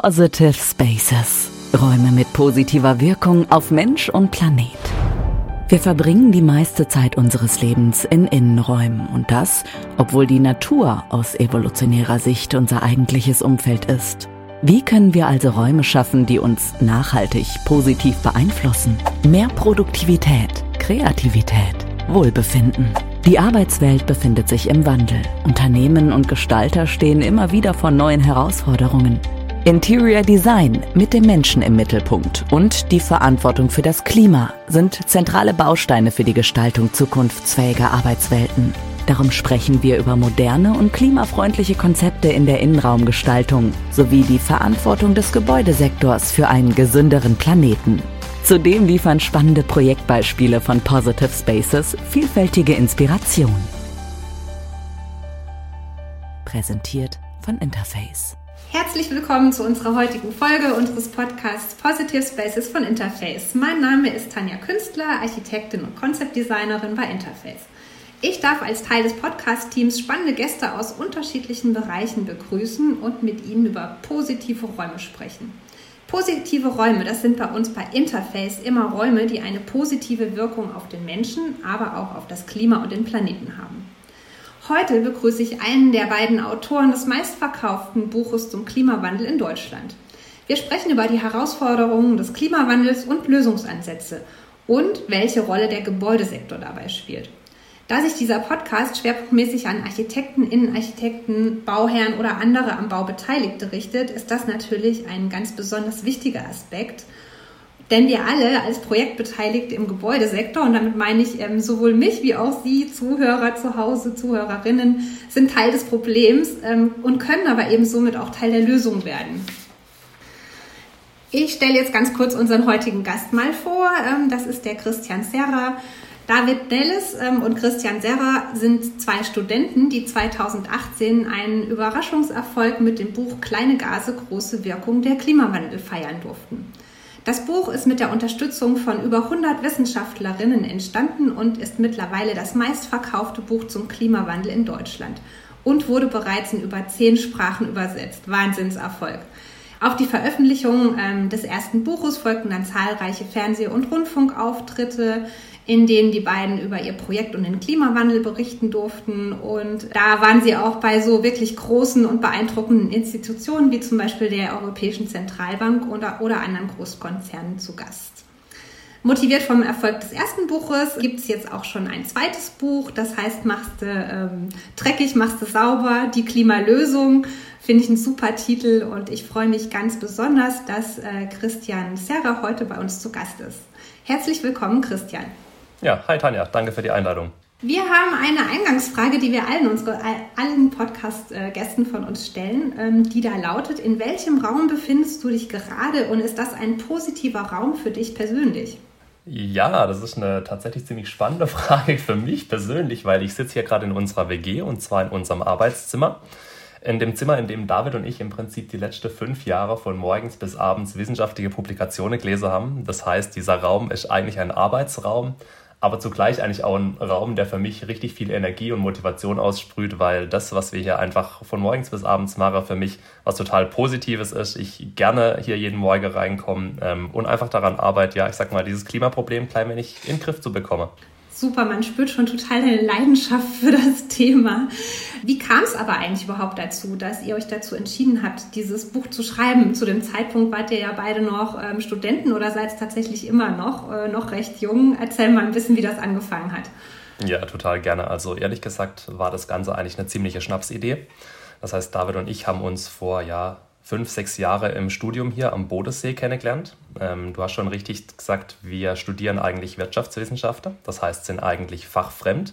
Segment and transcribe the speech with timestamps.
[0.00, 1.50] Positive Spaces.
[1.76, 4.78] Räume mit positiver Wirkung auf Mensch und Planet.
[5.68, 9.64] Wir verbringen die meiste Zeit unseres Lebens in Innenräumen und das,
[9.96, 14.28] obwohl die Natur aus evolutionärer Sicht unser eigentliches Umfeld ist.
[14.62, 18.96] Wie können wir also Räume schaffen, die uns nachhaltig positiv beeinflussen?
[19.26, 22.94] Mehr Produktivität, Kreativität, Wohlbefinden.
[23.24, 25.22] Die Arbeitswelt befindet sich im Wandel.
[25.44, 29.18] Unternehmen und Gestalter stehen immer wieder vor neuen Herausforderungen.
[29.68, 35.52] Interior Design mit dem Menschen im Mittelpunkt und die Verantwortung für das Klima sind zentrale
[35.52, 38.72] Bausteine für die Gestaltung zukunftsfähiger Arbeitswelten.
[39.04, 45.32] Darum sprechen wir über moderne und klimafreundliche Konzepte in der Innenraumgestaltung sowie die Verantwortung des
[45.32, 48.02] Gebäudesektors für einen gesünderen Planeten.
[48.44, 53.54] Zudem liefern spannende Projektbeispiele von Positive Spaces vielfältige Inspiration.
[56.46, 58.37] Präsentiert von Interface.
[58.70, 63.54] Herzlich willkommen zu unserer heutigen Folge unseres Podcasts Positive Spaces von Interface.
[63.54, 67.62] Mein Name ist Tanja Künstler, Architektin und Konzeptdesignerin bei Interface.
[68.20, 73.64] Ich darf als Teil des Podcast-Teams spannende Gäste aus unterschiedlichen Bereichen begrüßen und mit ihnen
[73.64, 75.50] über positive Räume sprechen.
[76.06, 80.90] Positive Räume, das sind bei uns bei Interface immer Räume, die eine positive Wirkung auf
[80.90, 83.86] den Menschen, aber auch auf das Klima und den Planeten haben.
[84.68, 89.94] Heute begrüße ich einen der beiden Autoren des meistverkauften Buches zum Klimawandel in Deutschland.
[90.46, 94.20] Wir sprechen über die Herausforderungen des Klimawandels und Lösungsansätze
[94.66, 97.30] und welche Rolle der Gebäudesektor dabei spielt.
[97.86, 104.10] Da sich dieser Podcast schwerpunktmäßig an Architekten, Innenarchitekten, Bauherren oder andere am Bau Beteiligte richtet,
[104.10, 107.04] ist das natürlich ein ganz besonders wichtiger Aspekt–
[107.90, 112.34] denn wir alle als Projektbeteiligte im Gebäudesektor, und damit meine ich ähm, sowohl mich wie
[112.34, 117.86] auch Sie, Zuhörer zu Hause, Zuhörerinnen, sind Teil des Problems ähm, und können aber eben
[117.86, 119.44] somit auch Teil der Lösung werden.
[121.30, 123.88] Ich stelle jetzt ganz kurz unseren heutigen Gast mal vor.
[124.06, 125.76] Ähm, das ist der Christian Serra.
[126.26, 133.14] David Nellis ähm, und Christian Serra sind zwei Studenten, die 2018 einen Überraschungserfolg mit dem
[133.14, 136.70] Buch Kleine Gase, große Wirkung der Klimawandel feiern durften.
[137.28, 142.54] Das Buch ist mit der Unterstützung von über 100 Wissenschaftlerinnen entstanden und ist mittlerweile das
[142.54, 145.20] meistverkaufte Buch zum Klimawandel in Deutschland
[145.62, 148.30] und wurde bereits in über zehn Sprachen übersetzt.
[148.30, 149.18] Wahnsinnserfolg.
[149.78, 155.26] Auf die Veröffentlichung ähm, des ersten Buches folgten dann zahlreiche Fernseh- und Rundfunkauftritte
[155.68, 159.32] in denen die beiden über ihr Projekt und den Klimawandel berichten durften.
[159.34, 164.30] Und da waren sie auch bei so wirklich großen und beeindruckenden Institutionen wie zum Beispiel
[164.30, 168.24] der Europäischen Zentralbank oder, oder anderen Großkonzernen zu Gast.
[169.02, 173.18] Motiviert vom Erfolg des ersten Buches gibt es jetzt auch schon ein zweites Buch, das
[173.18, 177.26] heißt Machst du ähm, dreckig, machst du sauber, die Klimalösung.
[177.60, 182.40] Finde ich ein super Titel und ich freue mich ganz besonders, dass äh, Christian Serra
[182.40, 183.58] heute bei uns zu Gast ist.
[184.04, 185.26] Herzlich willkommen, Christian.
[185.80, 187.30] Ja, hi Tanja, danke für die Einladung.
[187.60, 189.98] Wir haben eine Eingangsfrage, die wir allen, unsere,
[190.36, 195.48] allen Podcast-Gästen von uns stellen, ähm, die da lautet, in welchem Raum befindest du dich
[195.48, 198.78] gerade und ist das ein positiver Raum für dich persönlich?
[199.24, 203.62] Ja, das ist eine tatsächlich ziemlich spannende Frage für mich persönlich, weil ich sitze hier
[203.62, 206.20] gerade in unserer WG und zwar in unserem Arbeitszimmer.
[206.80, 209.96] In dem Zimmer, in dem David und ich im Prinzip die letzten fünf Jahre von
[209.96, 212.84] morgens bis abends wissenschaftliche Publikationen gelesen haben.
[212.84, 215.34] Das heißt, dieser Raum ist eigentlich ein Arbeitsraum,
[215.80, 219.98] aber zugleich eigentlich auch ein Raum, der für mich richtig viel Energie und Motivation aussprüht,
[219.98, 223.66] weil das, was wir hier einfach von morgens bis abends machen, für mich was total
[223.66, 224.56] Positives ist.
[224.56, 228.64] Ich gerne hier jeden Morgen reinkomme ähm, und einfach daran arbeite, ja, ich sag mal,
[228.64, 230.88] dieses Klimaproblem klein wenig in den Griff zu bekommen.
[231.40, 234.66] Super, man spürt schon total deine Leidenschaft für das Thema.
[235.22, 239.06] Wie kam es aber eigentlich überhaupt dazu, dass ihr euch dazu entschieden habt, dieses Buch
[239.06, 239.72] zu schreiben?
[239.72, 243.88] Zu dem Zeitpunkt wart ihr ja beide noch ähm, Studenten oder seid tatsächlich immer noch,
[243.88, 244.96] äh, noch recht jung.
[245.00, 246.64] Erzähl mal ein bisschen, wie das angefangen hat.
[247.24, 248.08] Ja, total gerne.
[248.08, 251.06] Also ehrlich gesagt war das Ganze eigentlich eine ziemliche Schnapsidee.
[251.60, 255.54] Das heißt, David und ich haben uns vor ja, fünf, sechs Jahre im Studium hier
[255.54, 256.76] am Bodensee kennengelernt.
[257.00, 262.52] Ähm, du hast schon richtig gesagt, wir studieren eigentlich Wirtschaftswissenschaften, das heißt, sind eigentlich fachfremd.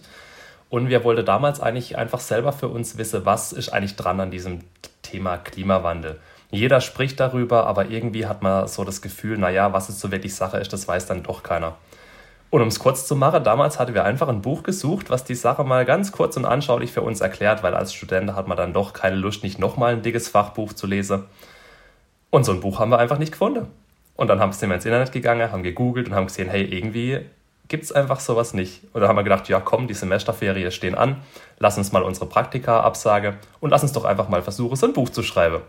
[0.70, 4.30] Und wir wollten damals eigentlich einfach selber für uns wissen, was ist eigentlich dran an
[4.30, 4.60] diesem
[5.02, 6.18] Thema Klimawandel.
[6.50, 10.34] Jeder spricht darüber, aber irgendwie hat man so das Gefühl, naja, was es so wirklich
[10.34, 11.76] Sache ist, das weiß dann doch keiner.
[12.50, 15.34] Und um es kurz zu machen, damals hatten wir einfach ein Buch gesucht, was die
[15.34, 18.72] Sache mal ganz kurz und anschaulich für uns erklärt, weil als Student hat man dann
[18.72, 21.24] doch keine Lust, nicht nochmal ein dickes Fachbuch zu lesen.
[22.30, 23.66] Und so ein Buch haben wir einfach nicht gefunden.
[24.14, 27.20] Und dann sind wir ins Internet gegangen, haben gegoogelt und haben gesehen, hey, irgendwie
[27.68, 28.82] gibt es einfach sowas nicht.
[28.92, 31.16] Und dann haben wir gedacht, ja komm, die Semesterferien stehen an,
[31.58, 34.92] lass uns mal unsere Praktika absagen und lass uns doch einfach mal versuchen, so ein
[34.92, 35.62] Buch zu schreiben.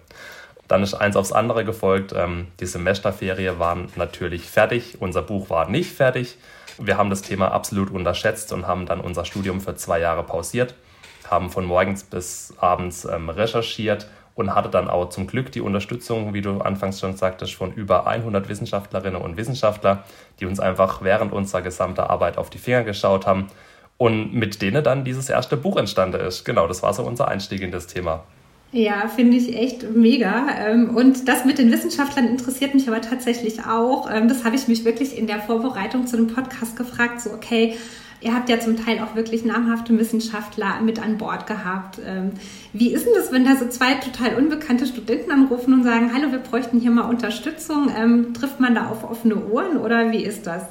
[0.68, 2.13] Dann ist eins aufs andere gefolgt.
[2.15, 4.97] Ähm, die Semesterferien waren natürlich fertig.
[5.00, 6.38] Unser Buch war nicht fertig.
[6.79, 10.75] Wir haben das Thema absolut unterschätzt und haben dann unser Studium für zwei Jahre pausiert,
[11.29, 16.35] haben von morgens bis abends ähm, recherchiert und hatte dann auch zum Glück die Unterstützung,
[16.35, 20.03] wie du anfangs schon sagtest, von über 100 Wissenschaftlerinnen und Wissenschaftler,
[20.39, 23.47] die uns einfach während unserer gesamten Arbeit auf die Finger geschaut haben
[23.97, 26.45] und mit denen dann dieses erste Buch entstanden ist.
[26.45, 28.23] Genau, das war so unser Einstieg in das Thema.
[28.71, 30.47] Ja, finde ich echt mega.
[30.59, 34.09] Ähm, und das mit den Wissenschaftlern interessiert mich aber tatsächlich auch.
[34.11, 37.21] Ähm, das habe ich mich wirklich in der Vorbereitung zu dem Podcast gefragt.
[37.21, 37.77] So, okay,
[38.19, 41.99] ihr habt ja zum Teil auch wirklich namhafte Wissenschaftler mit an Bord gehabt.
[42.05, 42.31] Ähm,
[42.73, 46.33] wie ist denn das, wenn da so zwei total unbekannte Studenten anrufen und sagen, hallo,
[46.33, 47.89] wir bräuchten hier mal Unterstützung?
[48.33, 50.63] Trifft man da auf offene Ohren oder wie ist das?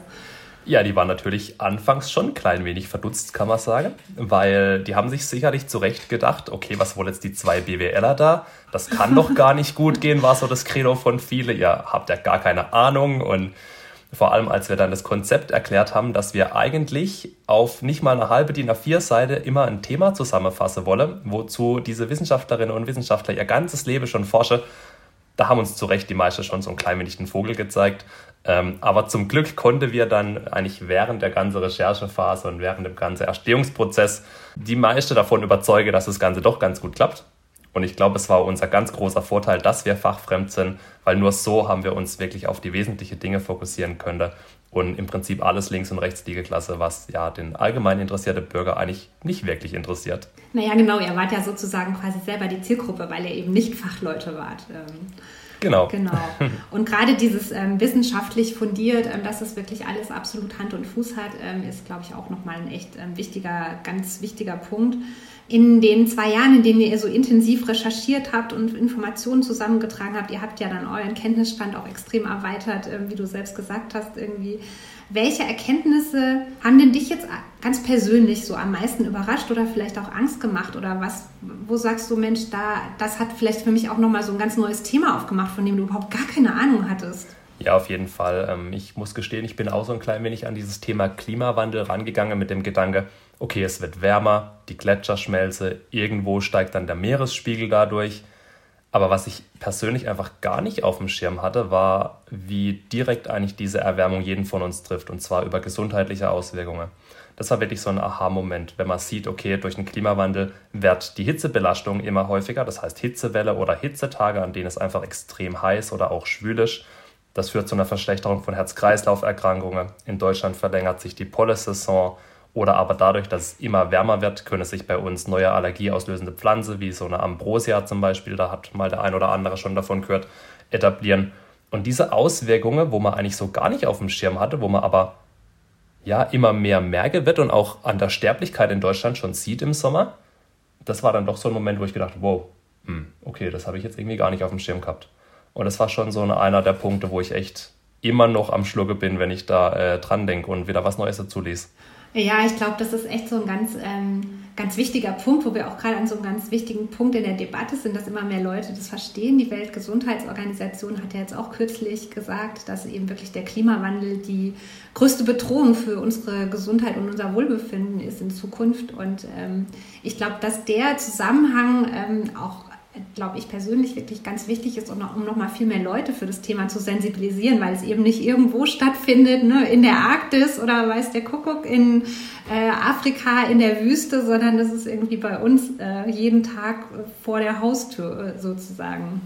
[0.67, 4.97] Ja, die waren natürlich anfangs schon ein klein wenig verdutzt, kann man sagen, weil die
[4.97, 8.47] haben sich sicherlich zurecht gedacht, okay, was wollen jetzt die zwei BWLer da?
[8.73, 11.53] Das kann doch gar nicht gut gehen, war so das Credo von viele.
[11.53, 13.55] Ihr habt ja gar keine Ahnung und
[14.13, 18.17] vor allem, als wir dann das Konzept erklärt haben, dass wir eigentlich auf nicht mal
[18.17, 23.45] eine halbe DIN A4-Seite immer ein Thema zusammenfassen wollen, wozu diese Wissenschaftlerinnen und Wissenschaftler ihr
[23.45, 24.61] ganzes Leben schon forschen,
[25.37, 28.05] da haben uns zu Recht die meisten schon so ein klein wenig den Vogel gezeigt.
[28.45, 32.95] Ähm, aber zum Glück konnten wir dann eigentlich während der ganzen Recherchephase und während dem
[32.95, 34.25] ganzen Erstehungsprozess
[34.55, 37.25] die meiste davon überzeugen, dass das Ganze doch ganz gut klappt.
[37.73, 41.33] Und ich glaube, es war unser ganz großer Vorteil, dass wir fachfremd sind, weil nur
[41.33, 44.31] so haben wir uns wirklich auf die wesentlichen Dinge fokussieren können
[44.77, 48.77] und im Prinzip alles links und rechts liege Klasse, was ja den allgemein interessierten Bürger
[48.77, 50.29] eigentlich nicht wirklich interessiert.
[50.53, 54.37] Naja, genau, ihr wart ja sozusagen quasi selber die Zielgruppe, weil ihr eben nicht Fachleute
[54.37, 54.67] wart.
[54.71, 55.07] Ähm,
[55.61, 55.89] genau.
[55.89, 56.19] Genau.
[56.71, 61.17] Und gerade dieses ähm, wissenschaftlich fundiert, ähm, dass es wirklich alles absolut Hand und Fuß
[61.17, 64.97] hat, ähm, ist, glaube ich, auch nochmal ein echt ähm, wichtiger, ganz wichtiger Punkt
[65.49, 70.31] in den zwei Jahren, in denen ihr so intensiv recherchiert habt und Informationen zusammengetragen habt,
[70.33, 74.17] ihr habt ja dann euren Kenntnisstand auch extrem erweitert, ähm, wie du selbst gesagt hast,
[74.17, 74.59] irgendwie.
[75.09, 77.29] Welche Erkenntnisse haben denn dich jetzt
[77.61, 80.75] ganz persönlich so am meisten überrascht oder vielleicht auch Angst gemacht?
[80.75, 84.33] Oder was, wo sagst du, Mensch, da, das hat vielleicht für mich auch nochmal so
[84.33, 87.37] ein ganz neues Thema aufgemacht, von dem du überhaupt gar keine Ahnung hattest?
[87.59, 88.49] Ja, auf jeden Fall.
[88.51, 91.83] Ähm, ich muss gestehen, ich bin auch so ein klein wenig an dieses Thema Klimawandel
[91.83, 93.07] rangegangen mit dem Gedanke,
[93.39, 98.25] okay, es wird wärmer, die Gletscher schmelzen, irgendwo steigt dann der Meeresspiegel dadurch.
[98.97, 103.55] Aber was ich persönlich einfach gar nicht auf dem Schirm hatte, war, wie direkt eigentlich
[103.55, 106.89] diese Erwärmung jeden von uns trifft, und zwar über gesundheitliche Auswirkungen.
[107.37, 111.25] Das war wirklich so ein Aha-Moment, wenn man sieht, okay, durch den Klimawandel wird die
[111.25, 116.11] Hitzebelastung immer häufiger, das heißt Hitzewelle oder Hitzetage, an denen es einfach extrem heiß oder
[116.11, 116.87] auch schwül ist.
[117.35, 119.89] Das führt zu einer Verschlechterung von Herz-Kreislauf-Erkrankungen.
[120.07, 122.17] In Deutschland verlängert sich die Pollensaison
[122.57, 126.81] oder aber dadurch, dass es immer wärmer wird, können sich bei uns neue allergieauslösende Pflanzen,
[126.81, 130.01] wie so eine Ambrosia zum Beispiel, da hat mal der ein oder andere schon davon
[130.01, 130.27] gehört,
[130.71, 131.33] etablieren.
[131.71, 134.83] Und diese Auswirkungen, wo man eigentlich so gar nicht auf dem Schirm hatte, wo man
[134.83, 135.17] aber
[136.07, 139.75] ja immer mehr merke wird und auch an der Sterblichkeit in Deutschland schon sieht im
[139.75, 140.15] Sommer,
[140.83, 142.45] das war dann doch so ein Moment, wo ich gedacht wow,
[142.87, 145.11] hm, okay, das habe ich jetzt irgendwie gar nicht auf dem Schirm gehabt.
[145.53, 148.95] Und das war schon so einer der Punkte, wo ich echt immer noch am Schlucke
[148.95, 151.69] bin, wenn ich da äh, dran denke und wieder was Neues dazu lese.
[152.15, 154.23] Ja, ich glaube, das ist echt so ein ganz, ähm,
[154.57, 157.35] ganz wichtiger Punkt, wo wir auch gerade an so einem ganz wichtigen Punkt in der
[157.35, 159.37] Debatte sind, dass immer mehr Leute das verstehen.
[159.37, 164.55] Die Weltgesundheitsorganisation hat ja jetzt auch kürzlich gesagt, dass eben wirklich der Klimawandel die
[164.95, 168.95] größte Bedrohung für unsere Gesundheit und unser Wohlbefinden ist in Zukunft.
[168.95, 169.67] Und ähm,
[170.03, 172.65] ich glaube, dass der Zusammenhang ähm, auch
[173.15, 176.13] glaube ich persönlich wirklich ganz wichtig ist, um noch, um noch mal viel mehr Leute
[176.13, 180.61] für das Thema zu sensibilisieren, weil es eben nicht irgendwo stattfindet, ne, in der Arktis
[180.61, 182.03] oder weiß der Kuckuck in
[182.51, 186.87] äh, Afrika in der Wüste, sondern das ist irgendwie bei uns äh, jeden Tag
[187.23, 189.21] vor der Haustür äh, sozusagen.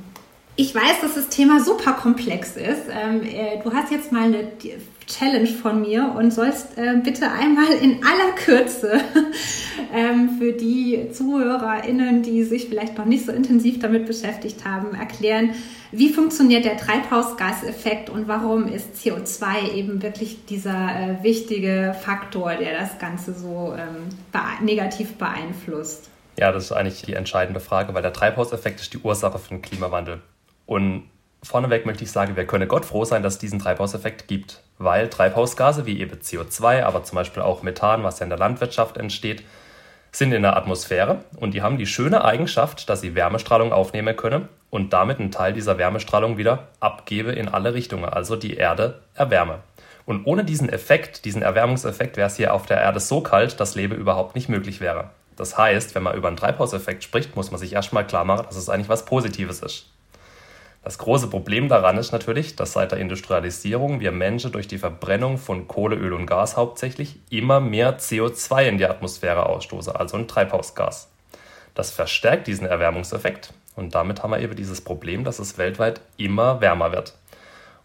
[0.57, 2.83] Ich weiß, dass das Thema super komplex ist.
[2.91, 4.49] Ähm, äh, du hast jetzt mal eine
[5.07, 9.01] Challenge von mir und sollst äh, bitte einmal in aller Kürze
[9.95, 15.55] ähm, für die ZuhörerInnen, die sich vielleicht noch nicht so intensiv damit beschäftigt haben, erklären,
[15.93, 22.79] wie funktioniert der Treibhausgaseffekt und warum ist CO2 eben wirklich dieser äh, wichtige Faktor, der
[22.79, 24.09] das Ganze so ähm,
[24.65, 26.11] negativ beeinflusst?
[26.39, 29.63] Ja, das ist eigentlich die entscheidende Frage, weil der Treibhauseffekt ist die Ursache für den
[29.63, 30.21] Klimawandel.
[30.71, 31.11] Und
[31.43, 35.09] vorneweg möchte ich sagen, wir können Gott froh sein, dass es diesen Treibhauseffekt gibt, weil
[35.09, 39.43] Treibhausgase wie eben CO2, aber zum Beispiel auch Methan, was ja in der Landwirtschaft entsteht,
[40.13, 44.49] sind in der Atmosphäre und die haben die schöne Eigenschaft, dass sie Wärmestrahlung aufnehmen können
[44.71, 49.59] und damit einen Teil dieser Wärmestrahlung wieder abgebe in alle Richtungen, also die Erde erwärme.
[50.07, 53.75] Und ohne diesen Effekt, diesen Erwärmungseffekt, wäre es hier auf der Erde so kalt, dass
[53.75, 55.11] Leben überhaupt nicht möglich wäre.
[55.35, 58.57] Das heißt, wenn man über einen Treibhauseffekt spricht, muss man sich erstmal klar machen, dass
[58.57, 59.91] es eigentlich was Positives ist.
[60.83, 65.37] Das große Problem daran ist natürlich, dass seit der Industrialisierung wir Menschen durch die Verbrennung
[65.37, 70.27] von Kohle, Öl und Gas hauptsächlich immer mehr CO2 in die Atmosphäre ausstoßen, also ein
[70.27, 71.11] Treibhausgas.
[71.75, 76.63] Das verstärkt diesen Erwärmungseffekt und damit haben wir eben dieses Problem, dass es weltweit immer
[76.63, 77.15] wärmer wird.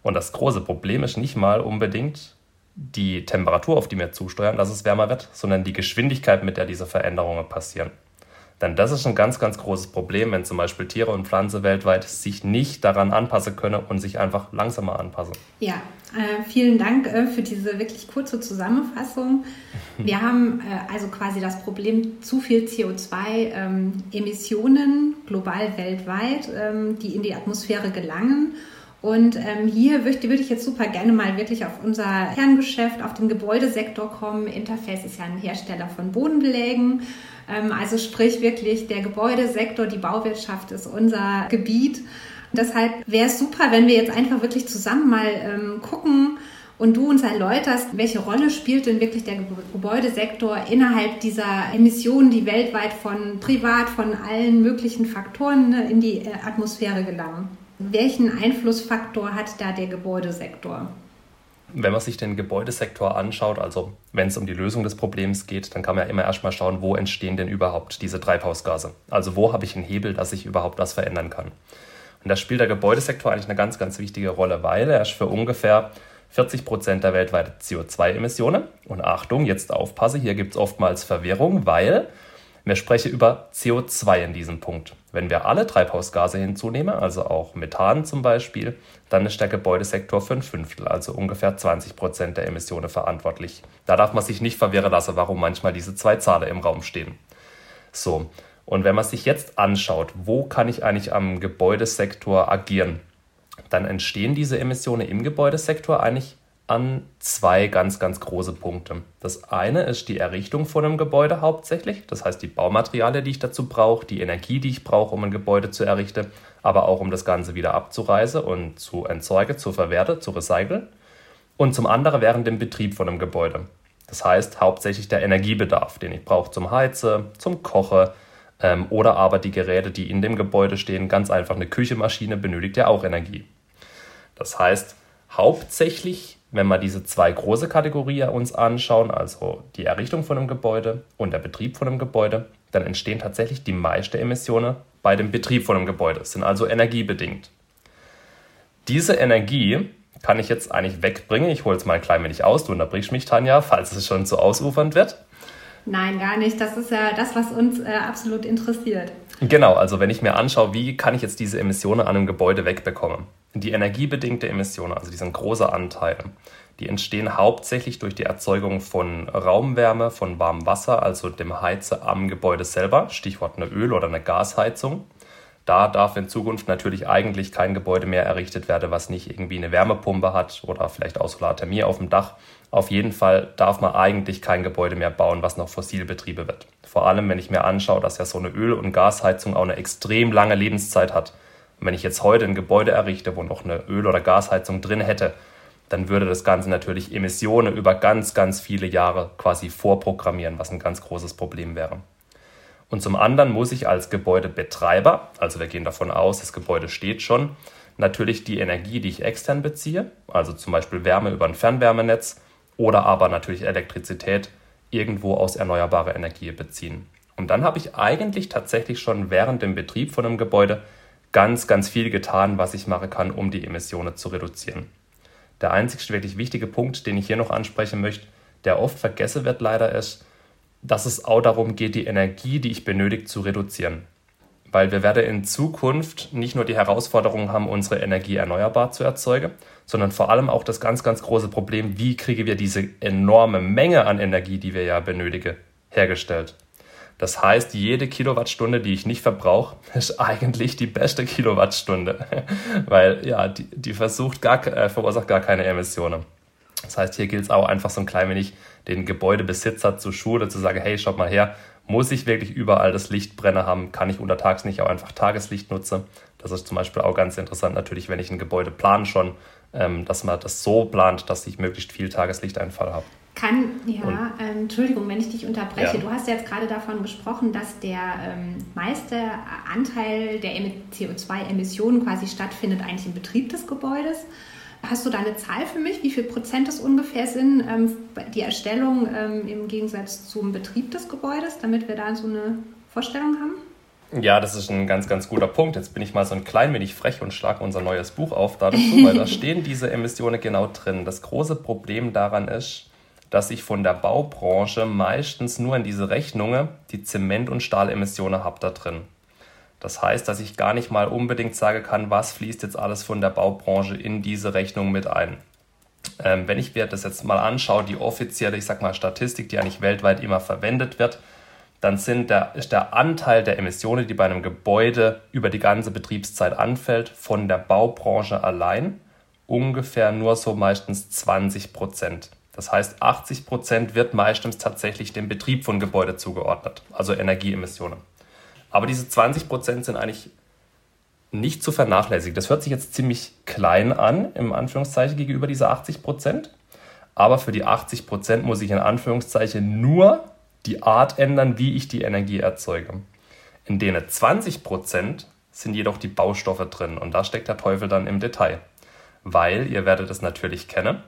[0.02, 2.36] Und das große Problem ist nicht mal unbedingt
[2.76, 6.66] die Temperatur, auf die wir zusteuern, dass es wärmer wird, sondern die Geschwindigkeit, mit der
[6.66, 7.92] diese Veränderungen passieren.
[8.62, 12.06] Denn das ist ein ganz, ganz großes Problem, wenn zum Beispiel Tiere und Pflanzen weltweit
[12.06, 15.34] sich nicht daran anpassen können und sich einfach langsamer anpassen.
[15.60, 15.82] Ja,
[16.16, 19.44] äh, vielen Dank äh, für diese wirklich kurze Zusammenfassung.
[19.98, 27.16] Wir haben äh, also quasi das Problem zu viel CO2-Emissionen ähm, global weltweit, ähm, die
[27.16, 28.54] in die Atmosphäre gelangen.
[29.02, 33.14] Und ähm, hier würde, würde ich jetzt super gerne mal wirklich auf unser Kerngeschäft, auf
[33.14, 34.48] den Gebäudesektor kommen.
[34.48, 37.02] Interface ist ja ein Hersteller von Bodenbelägen.
[37.48, 42.02] Ähm, also sprich wirklich der Gebäudesektor, die Bauwirtschaft ist unser Gebiet.
[42.54, 46.38] Deshalb wäre es super, wenn wir jetzt einfach wirklich zusammen mal ähm, gucken
[46.78, 49.38] und du uns erläuterst, welche Rolle spielt denn wirklich der
[49.72, 56.20] Gebäudesektor innerhalb dieser Emissionen, die weltweit von privat, von allen möglichen Faktoren ne, in die
[56.20, 57.50] äh, Atmosphäre gelangen.
[57.78, 60.90] Welchen Einflussfaktor hat da der Gebäudesektor?
[61.74, 65.76] wenn man sich den Gebäudesektor anschaut, also wenn es um die Lösung des Problems geht,
[65.76, 68.94] dann kann man ja immer erstmal schauen, wo entstehen denn überhaupt diese Treibhausgase?
[69.10, 71.48] Also wo habe ich einen Hebel, dass ich überhaupt was verändern kann?
[72.24, 75.28] Und da spielt der Gebäudesektor eigentlich eine ganz, ganz wichtige Rolle, weil er ist für
[75.28, 75.92] ungefähr
[76.30, 78.64] 40 Prozent der weltweiten CO2-Emissionen.
[78.86, 82.08] Und Achtung, jetzt aufpasse, hier gibt es oftmals Verwirrung, weil
[82.64, 84.96] wir sprechen über CO2 in diesem Punkt.
[85.16, 90.34] Wenn wir alle Treibhausgase hinzunehmen, also auch Methan zum Beispiel, dann ist der Gebäudesektor für
[90.34, 93.64] ein Fünftel, also ungefähr 20 Prozent der Emissionen verantwortlich.
[93.86, 97.18] Da darf man sich nicht verwirren lassen, warum manchmal diese zwei Zahlen im Raum stehen.
[97.94, 98.30] So,
[98.66, 103.00] und wenn man sich jetzt anschaut, wo kann ich eigentlich am Gebäudesektor agieren,
[103.70, 106.36] dann entstehen diese Emissionen im Gebäudesektor eigentlich
[106.68, 109.04] an zwei ganz, ganz große Punkte.
[109.20, 113.40] Das eine ist die Errichtung von einem Gebäude hauptsächlich, das heißt die Baumaterialien, die ich
[113.40, 116.28] dazu brauche, die Energie, die ich brauche, um ein Gebäude zu errichten,
[116.64, 120.88] aber auch um das Ganze wieder abzureisen und zu entsorgen, zu verwerten, zu recyceln.
[121.58, 123.66] Und zum anderen während dem Betrieb von einem Gebäude.
[124.08, 128.10] Das heißt hauptsächlich der Energiebedarf, den ich brauche zum Heizen, zum Kochen
[128.60, 131.08] ähm, oder aber die Geräte, die in dem Gebäude stehen.
[131.08, 133.46] Ganz einfach eine Küchemaschine benötigt ja auch Energie.
[134.36, 134.96] Das heißt,
[135.32, 141.04] hauptsächlich wenn wir diese zwei große Kategorien uns anschauen, also die Errichtung von einem Gebäude
[141.18, 145.66] und der Betrieb von einem Gebäude, dann entstehen tatsächlich die meisten Emissionen bei dem Betrieb
[145.66, 147.50] von einem Gebäude, sind also energiebedingt.
[148.88, 149.90] Diese Energie
[150.22, 151.50] kann ich jetzt eigentlich wegbringen.
[151.50, 152.64] Ich hole es mal ein klein wenig aus.
[152.64, 155.18] Du unterbrichst mich, Tanja, falls es schon zu ausufernd wird.
[155.86, 156.60] Nein, gar nicht.
[156.60, 159.12] Das ist ja das, was uns äh, absolut interessiert.
[159.42, 162.66] Genau, also wenn ich mir anschaue, wie kann ich jetzt diese Emissionen an einem Gebäude
[162.66, 163.28] wegbekommen?
[163.58, 166.18] Die energiebedingte Emissionen, also diesen großen Anteil,
[166.82, 172.28] die entstehen hauptsächlich durch die Erzeugung von Raumwärme, von warmem Wasser, also dem Heize am
[172.28, 175.06] Gebäude selber, Stichwort eine Öl- oder eine Gasheizung.
[175.64, 179.72] Da darf in Zukunft natürlich eigentlich kein Gebäude mehr errichtet werden, was nicht irgendwie eine
[179.72, 182.34] Wärmepumpe hat oder vielleicht auch Solarthermie auf dem Dach.
[182.72, 186.68] Auf jeden Fall darf man eigentlich kein Gebäude mehr bauen, was noch fossil betrieben wird.
[186.84, 189.78] Vor allem, wenn ich mir anschaue, dass ja so eine Öl- und Gasheizung auch eine
[189.78, 191.34] extrem lange Lebenszeit hat.
[191.80, 195.34] Wenn ich jetzt heute ein Gebäude errichte, wo noch eine Öl- oder Gasheizung drin hätte,
[195.90, 200.80] dann würde das Ganze natürlich Emissionen über ganz, ganz viele Jahre quasi vorprogrammieren, was ein
[200.80, 202.00] ganz großes Problem wäre.
[202.90, 207.22] Und zum anderen muss ich als Gebäudebetreiber, also wir gehen davon aus, das Gebäude steht
[207.22, 207.56] schon,
[207.98, 212.42] natürlich die Energie, die ich extern beziehe, also zum Beispiel Wärme über ein Fernwärmenetz
[212.78, 214.50] oder aber natürlich Elektrizität,
[214.92, 217.08] irgendwo aus erneuerbarer Energie beziehen.
[217.38, 220.84] Und dann habe ich eigentlich tatsächlich schon während dem Betrieb von einem Gebäude
[221.36, 224.86] ganz, ganz viel getan, was ich machen kann, um die Emissionen zu reduzieren.
[225.60, 228.26] Der einzig wirklich wichtige Punkt, den ich hier noch ansprechen möchte,
[228.64, 230.24] der oft vergessen wird leider, ist,
[230.82, 234.04] dass es auch darum geht, die Energie, die ich benötige, zu reduzieren.
[234.72, 239.52] Weil wir werden in Zukunft nicht nur die Herausforderung haben, unsere Energie erneuerbar zu erzeugen,
[239.86, 244.08] sondern vor allem auch das ganz, ganz große Problem, wie kriegen wir diese enorme Menge
[244.08, 245.58] an Energie, die wir ja benötigen,
[245.90, 246.56] hergestellt.
[247.18, 252.26] Das heißt, jede Kilowattstunde, die ich nicht verbrauche, ist eigentlich die beste Kilowattstunde,
[252.86, 256.26] weil ja, die, die versucht gar, äh, verursacht gar keine Emissionen.
[256.82, 258.54] Das heißt, hier gilt es auch einfach so ein klein wenig
[258.88, 261.56] den Gebäudebesitzer zur Schule zu sagen, hey, schaut mal her,
[261.88, 263.92] muss ich wirklich überall das Lichtbrenner haben?
[263.92, 266.04] Kann ich untertags nicht auch einfach Tageslicht nutzen?
[266.38, 269.36] Das ist zum Beispiel auch ganz interessant natürlich, wenn ich ein Gebäude plane schon,
[269.74, 273.06] ähm, dass man das so plant, dass ich möglichst viel Tageslichteinfall habe.
[273.36, 275.98] Kann, ja, ähm, Entschuldigung, wenn ich dich unterbreche.
[275.98, 276.02] Ja.
[276.02, 279.18] Du hast ja jetzt gerade davon gesprochen, dass der ähm, meiste
[279.72, 280.52] Anteil der
[280.94, 284.26] CO2-Emissionen quasi stattfindet eigentlich im Betrieb des Gebäudes.
[284.90, 287.98] Hast du da eine Zahl für mich, wie viel Prozent das ungefähr sind, ähm,
[288.34, 292.60] die Erstellung ähm, im Gegensatz zum Betrieb des Gebäudes, damit wir da so eine
[292.94, 294.24] Vorstellung haben?
[294.24, 295.76] Ja, das ist ein ganz, ganz guter Punkt.
[295.76, 298.58] Jetzt bin ich mal so ein klein wenig frech und schlage unser neues Buch auf
[298.58, 301.04] dazu, weil da stehen diese Emissionen genau drin.
[301.04, 302.90] Das große Problem daran ist,
[303.30, 308.60] dass ich von der Baubranche meistens nur in diese Rechnungen die Zement- und Stahlemissionen habe
[308.60, 309.02] da drin.
[309.80, 313.22] Das heißt, dass ich gar nicht mal unbedingt sagen kann, was fließt jetzt alles von
[313.22, 315.38] der Baubranche in diese Rechnung mit ein.
[316.24, 319.60] Ähm, wenn ich mir das jetzt mal anschaue, die offizielle, ich sag mal, Statistik, die
[319.60, 321.20] eigentlich weltweit immer verwendet wird,
[321.82, 325.92] dann sind der, ist der Anteil der Emissionen, die bei einem Gebäude über die ganze
[325.92, 329.00] Betriebszeit anfällt, von der Baubranche allein
[329.46, 332.32] ungefähr nur so meistens 20 Prozent.
[332.56, 338.00] Das heißt, 80 Prozent wird meistens tatsächlich dem Betrieb von Gebäude zugeordnet, also Energieemissionen.
[338.72, 340.30] Aber diese 20 Prozent sind eigentlich
[341.32, 342.34] nicht zu vernachlässigen.
[342.36, 346.50] Das hört sich jetzt ziemlich klein an, im Anführungszeichen, gegenüber dieser 80 Prozent.
[347.14, 350.24] Aber für die 80 Prozent muss ich in Anführungszeichen nur
[350.66, 353.02] die Art ändern, wie ich die Energie erzeuge.
[353.66, 358.08] In denen 20 Prozent sind jedoch die Baustoffe drin und da steckt der Teufel dann
[358.08, 358.60] im Detail.
[359.24, 361.02] Weil, ihr werdet es natürlich kennen,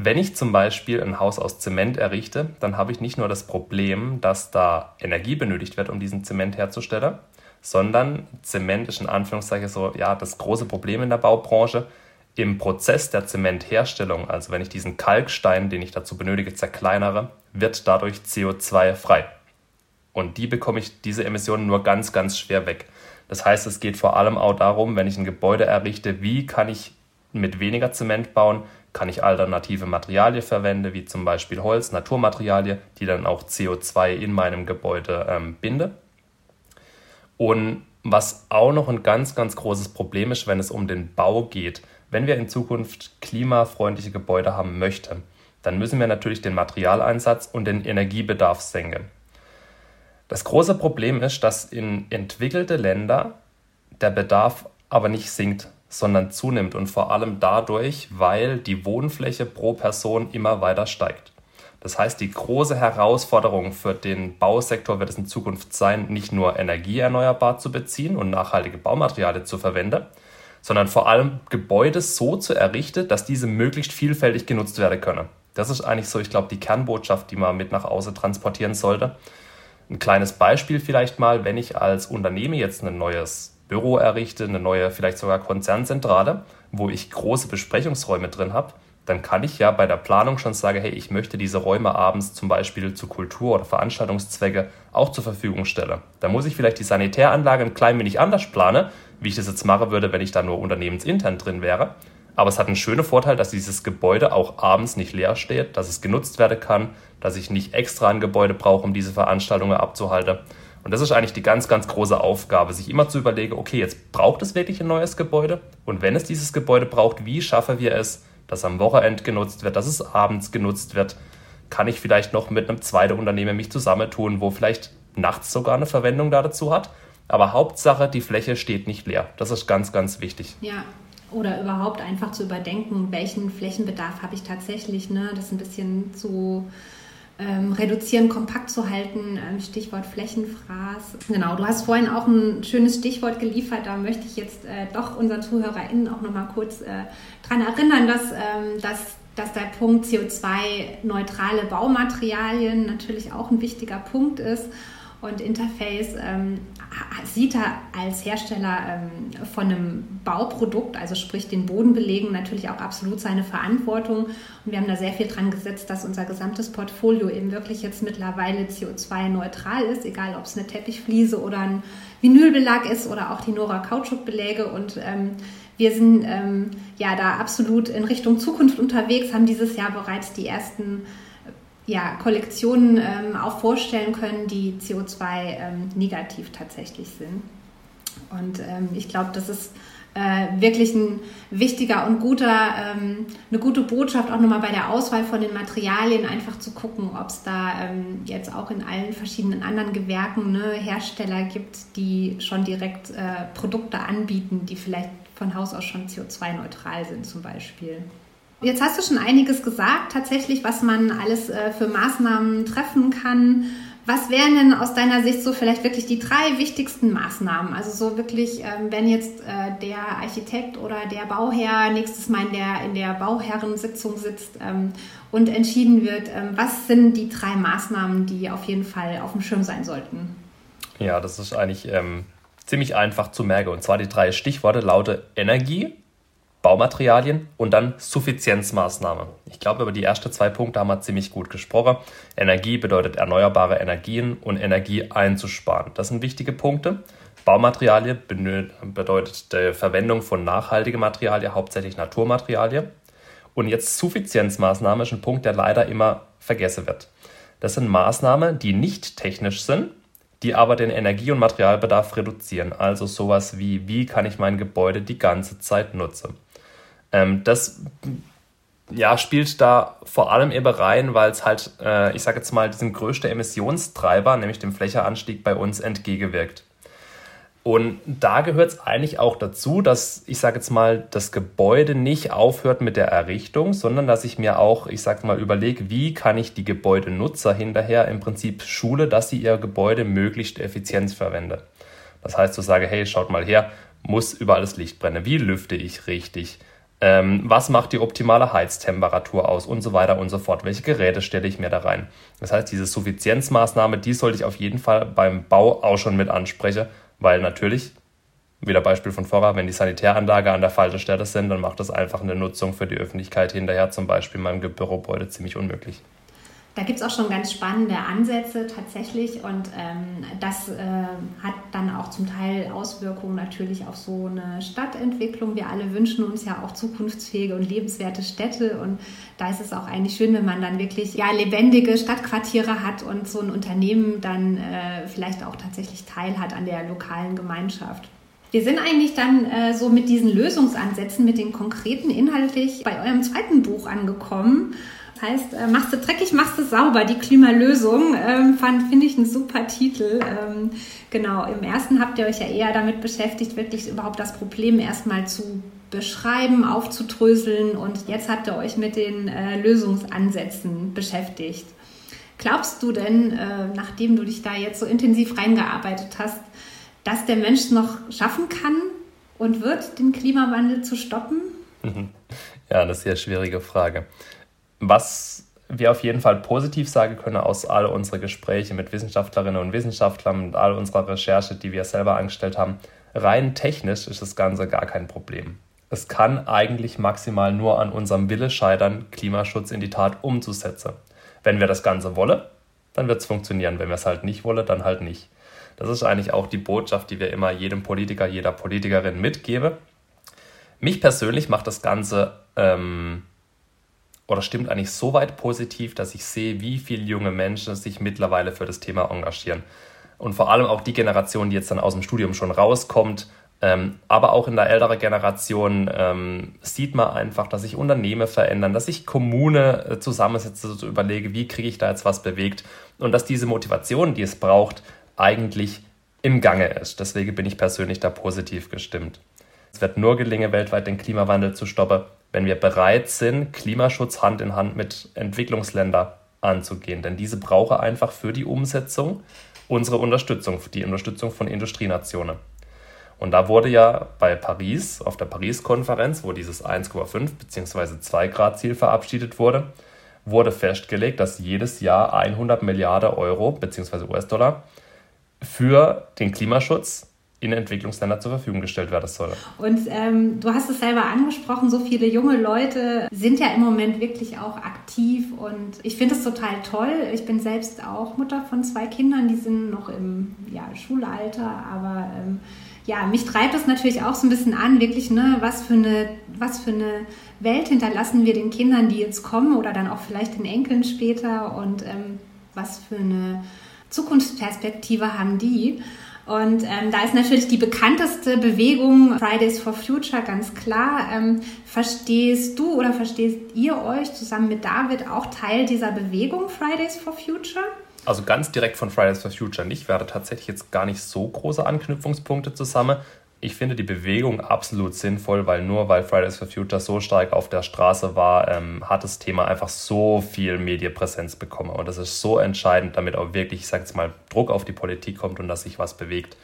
[0.00, 3.42] wenn ich zum Beispiel ein Haus aus Zement errichte, dann habe ich nicht nur das
[3.42, 7.18] Problem, dass da Energie benötigt wird, um diesen Zement herzustellen,
[7.60, 11.88] sondern Zement ist in Anführungszeichen so ja das große Problem in der Baubranche.
[12.36, 17.88] Im Prozess der Zementherstellung, also wenn ich diesen Kalkstein, den ich dazu benötige, zerkleinere, wird
[17.88, 19.26] dadurch CO2 frei.
[20.12, 22.86] Und die bekomme ich, diese Emissionen nur ganz, ganz schwer weg.
[23.26, 26.68] Das heißt, es geht vor allem auch darum, wenn ich ein Gebäude errichte, wie kann
[26.68, 26.92] ich
[27.32, 33.06] mit weniger Zement bauen, kann ich alternative Materialien verwenden, wie zum Beispiel Holz, Naturmaterialien, die
[33.06, 35.92] dann auch CO2 in meinem Gebäude ähm, binde.
[37.36, 41.44] Und was auch noch ein ganz, ganz großes Problem ist, wenn es um den Bau
[41.44, 45.22] geht, wenn wir in Zukunft klimafreundliche Gebäude haben möchten,
[45.62, 49.04] dann müssen wir natürlich den Materialeinsatz und den Energiebedarf senken.
[50.28, 53.38] Das große Problem ist, dass in entwickelte Länder
[54.00, 59.72] der Bedarf aber nicht sinkt, sondern zunimmt und vor allem dadurch, weil die Wohnfläche pro
[59.72, 61.32] Person immer weiter steigt.
[61.80, 66.58] Das heißt, die große Herausforderung für den Bausektor wird es in Zukunft sein, nicht nur
[66.58, 70.04] Energie erneuerbar zu beziehen und nachhaltige Baumaterialien zu verwenden,
[70.60, 75.28] sondern vor allem Gebäude so zu errichten, dass diese möglichst vielfältig genutzt werden können.
[75.54, 79.16] Das ist eigentlich so, ich glaube, die Kernbotschaft, die man mit nach außen transportieren sollte.
[79.88, 84.58] Ein kleines Beispiel vielleicht mal, wenn ich als Unternehmen jetzt ein neues Büro errichte, eine
[84.58, 88.72] neue, vielleicht sogar Konzernzentrale, wo ich große Besprechungsräume drin habe,
[89.08, 92.34] dann kann ich ja bei der Planung schon sagen, hey, ich möchte diese Räume abends
[92.34, 96.02] zum Beispiel zu Kultur- oder Veranstaltungszwecke auch zur Verfügung stellen.
[96.20, 98.88] Da muss ich vielleicht die Sanitäranlage ein klein wenig anders planen,
[99.20, 101.94] wie ich das jetzt machen würde, wenn ich da nur unternehmensintern drin wäre.
[102.36, 105.88] Aber es hat einen schönen Vorteil, dass dieses Gebäude auch abends nicht leer steht, dass
[105.88, 110.38] es genutzt werden kann, dass ich nicht extra ein Gebäude brauche, um diese Veranstaltungen abzuhalten.
[110.88, 114.10] Und das ist eigentlich die ganz, ganz große Aufgabe, sich immer zu überlegen, okay, jetzt
[114.10, 115.60] braucht es wirklich ein neues Gebäude?
[115.84, 119.76] Und wenn es dieses Gebäude braucht, wie schaffen wir es, dass am Wochenende genutzt wird,
[119.76, 121.16] dass es abends genutzt wird?
[121.68, 125.84] Kann ich vielleicht noch mit einem zweiten Unternehmen mich zusammentun, wo vielleicht nachts sogar eine
[125.84, 126.88] Verwendung dazu hat?
[127.28, 129.28] Aber Hauptsache, die Fläche steht nicht leer.
[129.36, 130.56] Das ist ganz, ganz wichtig.
[130.62, 130.86] Ja,
[131.30, 135.10] oder überhaupt einfach zu überdenken, welchen Flächenbedarf habe ich tatsächlich.
[135.10, 135.32] Ne?
[135.34, 136.66] Das ist ein bisschen zu
[137.38, 141.28] ähm, reduzieren, kompakt zu halten, ähm, Stichwort Flächenfraß.
[141.28, 145.16] Genau, du hast vorhin auch ein schönes Stichwort geliefert, da möchte ich jetzt äh, doch
[145.16, 147.04] unseren ZuhörerInnen auch nochmal kurz äh,
[147.48, 154.40] daran erinnern, dass, ähm, dass, dass der Punkt CO2-neutrale Baumaterialien natürlich auch ein wichtiger Punkt
[154.40, 154.66] ist
[155.20, 156.58] und Interface ähm,
[157.24, 163.18] sieht er als Hersteller ähm, von einem Bauprodukt, also sprich den Bodenbelegen, natürlich auch absolut
[163.18, 164.26] seine Verantwortung.
[164.26, 164.32] Und
[164.64, 168.60] wir haben da sehr viel dran gesetzt, dass unser gesamtes Portfolio eben wirklich jetzt mittlerweile
[168.66, 171.82] CO2-neutral ist, egal ob es eine Teppichfliese oder ein
[172.20, 174.68] Vinylbelag ist oder auch die Nora Kautschukbeläge.
[174.68, 175.32] Und ähm,
[175.78, 180.46] wir sind ähm, ja da absolut in Richtung Zukunft unterwegs, haben dieses Jahr bereits die
[180.46, 181.02] ersten
[181.88, 187.42] ja, Kollektionen ähm, auch vorstellen können, die CO2 ähm, tatsächlich sind.
[188.30, 189.72] Und ähm, ich glaube, das ist
[190.12, 191.20] äh, wirklich ein
[191.50, 196.26] wichtiger und guter, ähm, eine gute Botschaft auch nochmal bei der Auswahl von den Materialien,
[196.26, 200.72] einfach zu gucken, ob es da ähm, jetzt auch in allen verschiedenen anderen Gewerken ne,
[200.72, 207.06] Hersteller gibt, die schon direkt äh, Produkte anbieten, die vielleicht von Haus aus schon CO2-neutral
[207.06, 208.02] sind zum Beispiel.
[208.60, 213.66] Jetzt hast du schon einiges gesagt, tatsächlich, was man alles äh, für Maßnahmen treffen kann.
[214.04, 217.72] Was wären denn aus deiner Sicht so vielleicht wirklich die drei wichtigsten Maßnahmen?
[217.72, 222.52] Also so wirklich, ähm, wenn jetzt äh, der Architekt oder der Bauherr nächstes Mal in
[222.52, 224.92] der, in der Bauherrensitzung sitzt ähm,
[225.30, 229.42] und entschieden wird, ähm, was sind die drei Maßnahmen, die auf jeden Fall auf dem
[229.42, 230.34] Schirm sein sollten?
[230.98, 231.88] Ja, das ist eigentlich
[232.66, 233.68] ziemlich einfach zu merken.
[233.68, 235.94] Und zwar die drei Stichworte laute Energie,
[236.62, 239.28] Baumaterialien und dann Suffizienzmaßnahme.
[239.46, 241.96] Ich glaube, über die ersten zwei Punkte haben wir ziemlich gut gesprochen.
[242.36, 245.92] Energie bedeutet erneuerbare Energien und Energie einzusparen.
[245.94, 247.04] Das sind wichtige Punkte.
[247.44, 248.18] Baumaterialien
[248.82, 252.90] bedeutet die Verwendung von nachhaltigen Materialien, hauptsächlich Naturmaterialien.
[253.54, 257.08] Und jetzt Suffizienzmaßnahme ist ein Punkt, der leider immer vergessen wird.
[257.60, 259.90] Das sind Maßnahmen, die nicht technisch sind,
[260.42, 262.72] die aber den Energie- und Materialbedarf reduzieren.
[262.72, 266.34] Also sowas wie, wie kann ich mein Gebäude die ganze Zeit nutzen.
[267.12, 267.80] Ähm, das
[268.90, 272.70] ja, spielt da vor allem eben rein, weil es halt, äh, ich sage jetzt mal,
[272.70, 276.64] diesen größten Emissionstreiber, nämlich dem Flächeanstieg bei uns entgegenwirkt.
[277.64, 282.30] Und da gehört es eigentlich auch dazu, dass ich sage jetzt mal, das Gebäude nicht
[282.32, 286.38] aufhört mit der Errichtung, sondern dass ich mir auch, ich sage mal, überlege, wie kann
[286.38, 291.58] ich die Gebäudenutzer hinterher im Prinzip schule, dass sie ihr Gebäude möglichst effizient verwenden.
[292.22, 293.70] Das heißt, zu so sage, hey, schaut mal her,
[294.02, 295.26] muss überall das Licht brennen.
[295.26, 296.58] Wie lüfte ich richtig?
[297.00, 300.64] Ähm, was macht die optimale Heiztemperatur aus und so weiter und so fort.
[300.64, 302.08] Welche Geräte stelle ich mir da rein?
[302.40, 306.28] Das heißt, diese Suffizienzmaßnahme, die sollte ich auf jeden Fall beim Bau auch schon mit
[306.28, 306.86] ansprechen,
[307.20, 307.92] weil natürlich,
[308.60, 311.90] wieder Beispiel von vorher, wenn die Sanitäranlage an der falschen Stelle sind, dann macht das
[311.90, 316.02] einfach eine Nutzung für die Öffentlichkeit hinterher, zum Beispiel in meinem Bürogebäude, ziemlich unmöglich.
[316.78, 320.78] Da gibt es auch schon ganz spannende Ansätze tatsächlich und ähm, das äh,
[321.42, 325.56] hat dann auch zum Teil Auswirkungen natürlich auf so eine Stadtentwicklung.
[325.56, 329.00] Wir alle wünschen uns ja auch zukunftsfähige und lebenswerte Städte und
[329.38, 333.26] da ist es auch eigentlich schön, wenn man dann wirklich ja, lebendige Stadtquartiere hat und
[333.26, 338.08] so ein Unternehmen dann äh, vielleicht auch tatsächlich teilhat an der lokalen Gemeinschaft.
[338.52, 343.24] Wir sind eigentlich dann äh, so mit diesen Lösungsansätzen, mit den konkreten inhaltlich bei eurem
[343.24, 344.76] zweiten Buch angekommen.
[345.20, 348.14] Heißt, äh, machst du dreckig, machst du sauber, die Klimalösung.
[348.14, 348.58] Ähm,
[348.90, 350.20] finde ich, ein super Titel.
[350.22, 350.70] Ähm,
[351.10, 355.26] genau, im ersten habt ihr euch ja eher damit beschäftigt, wirklich überhaupt das Problem erstmal
[355.26, 361.64] zu beschreiben, aufzudröseln und jetzt habt ihr euch mit den äh, Lösungsansätzen beschäftigt.
[362.36, 366.40] Glaubst du denn, äh, nachdem du dich da jetzt so intensiv reingearbeitet hast,
[367.04, 368.76] dass der Mensch noch schaffen kann
[369.38, 371.40] und wird, den Klimawandel zu stoppen?
[372.70, 374.06] Ja, das ist eine sehr schwierige Frage.
[374.80, 379.72] Was wir auf jeden Fall positiv sagen können aus all unseren Gesprächen mit Wissenschaftlerinnen und
[379.72, 382.78] Wissenschaftlern und all unserer Recherche, die wir selber angestellt haben,
[383.14, 385.58] rein technisch ist das Ganze gar kein Problem.
[385.90, 390.92] Es kann eigentlich maximal nur an unserem Wille scheitern, Klimaschutz in die Tat umzusetzen.
[391.42, 392.42] Wenn wir das Ganze wollen,
[392.92, 393.78] dann wird es funktionieren.
[393.78, 395.28] Wenn wir es halt nicht wollen, dann halt nicht.
[395.76, 399.72] Das ist eigentlich auch die Botschaft, die wir immer jedem Politiker, jeder Politikerin mitgeben.
[400.80, 403.22] Mich persönlich macht das Ganze ähm,
[404.28, 408.52] oder stimmt eigentlich so weit positiv, dass ich sehe, wie viele junge Menschen sich mittlerweile
[408.52, 409.64] für das Thema engagieren.
[410.18, 413.28] Und vor allem auch die Generation, die jetzt dann aus dem Studium schon rauskommt,
[413.60, 418.72] ähm, aber auch in der älteren Generation ähm, sieht man einfach, dass sich Unternehmen verändern,
[418.72, 422.62] dass sich Kommune äh, zusammensetze, so überlege, wie kriege ich da jetzt was bewegt
[422.98, 424.82] und dass diese Motivation, die es braucht,
[425.16, 425.80] eigentlich
[426.22, 427.00] im Gange ist.
[427.00, 429.20] Deswegen bin ich persönlich da positiv gestimmt.
[429.72, 434.40] Es wird nur gelingen, weltweit den Klimawandel zu stoppen, wenn wir bereit sind, Klimaschutz Hand
[434.40, 436.08] in Hand mit Entwicklungsländern
[436.40, 437.02] anzugehen.
[437.02, 439.22] Denn diese brauchen einfach für die Umsetzung
[439.66, 442.36] unsere Unterstützung, die Unterstützung von Industrienationen.
[443.18, 448.00] Und da wurde ja bei Paris, auf der Paris-Konferenz, wo dieses 1,5 bzw.
[448.00, 449.72] 2 Grad Ziel verabschiedet wurde,
[450.24, 454.04] wurde festgelegt, dass jedes Jahr 100 Milliarden Euro bzw.
[454.04, 454.62] US-Dollar
[455.42, 457.08] für den Klimaschutz
[457.40, 459.32] in Entwicklungsländer zur Verfügung gestellt werden soll.
[459.58, 464.00] Und ähm, du hast es selber angesprochen, so viele junge Leute sind ja im Moment
[464.00, 466.90] wirklich auch aktiv und ich finde es total toll.
[467.14, 472.10] Ich bin selbst auch Mutter von zwei Kindern, die sind noch im ja, Schulalter, aber
[472.16, 472.40] ähm,
[472.86, 476.08] ja, mich treibt es natürlich auch so ein bisschen an, wirklich, ne, was für eine,
[476.38, 477.06] was für eine
[477.38, 481.56] Welt hinterlassen wir den Kindern, die jetzt kommen oder dann auch vielleicht den Enkeln später
[481.56, 482.18] und ähm,
[482.54, 483.44] was für eine
[483.90, 485.82] Zukunftsperspektive haben die.
[486.28, 491.08] Und ähm, da ist natürlich die bekannteste Bewegung Fridays for Future ganz klar.
[491.10, 496.96] Ähm, verstehst du oder versteht ihr euch zusammen mit David auch Teil dieser Bewegung Fridays
[496.96, 497.64] for Future?
[498.04, 499.88] Also ganz direkt von Fridays for Future nicht.
[499.88, 502.98] Wir hatten tatsächlich jetzt gar nicht so große Anknüpfungspunkte zusammen.
[503.40, 507.48] Ich finde die Bewegung absolut sinnvoll, weil nur weil Fridays for Future so stark auf
[507.48, 511.70] der Straße war, ähm, hat das Thema einfach so viel Medienpräsenz bekommen.
[511.70, 514.72] Und das ist so entscheidend, damit auch wirklich, ich sage jetzt mal, Druck auf die
[514.72, 516.36] Politik kommt und dass sich was bewegt.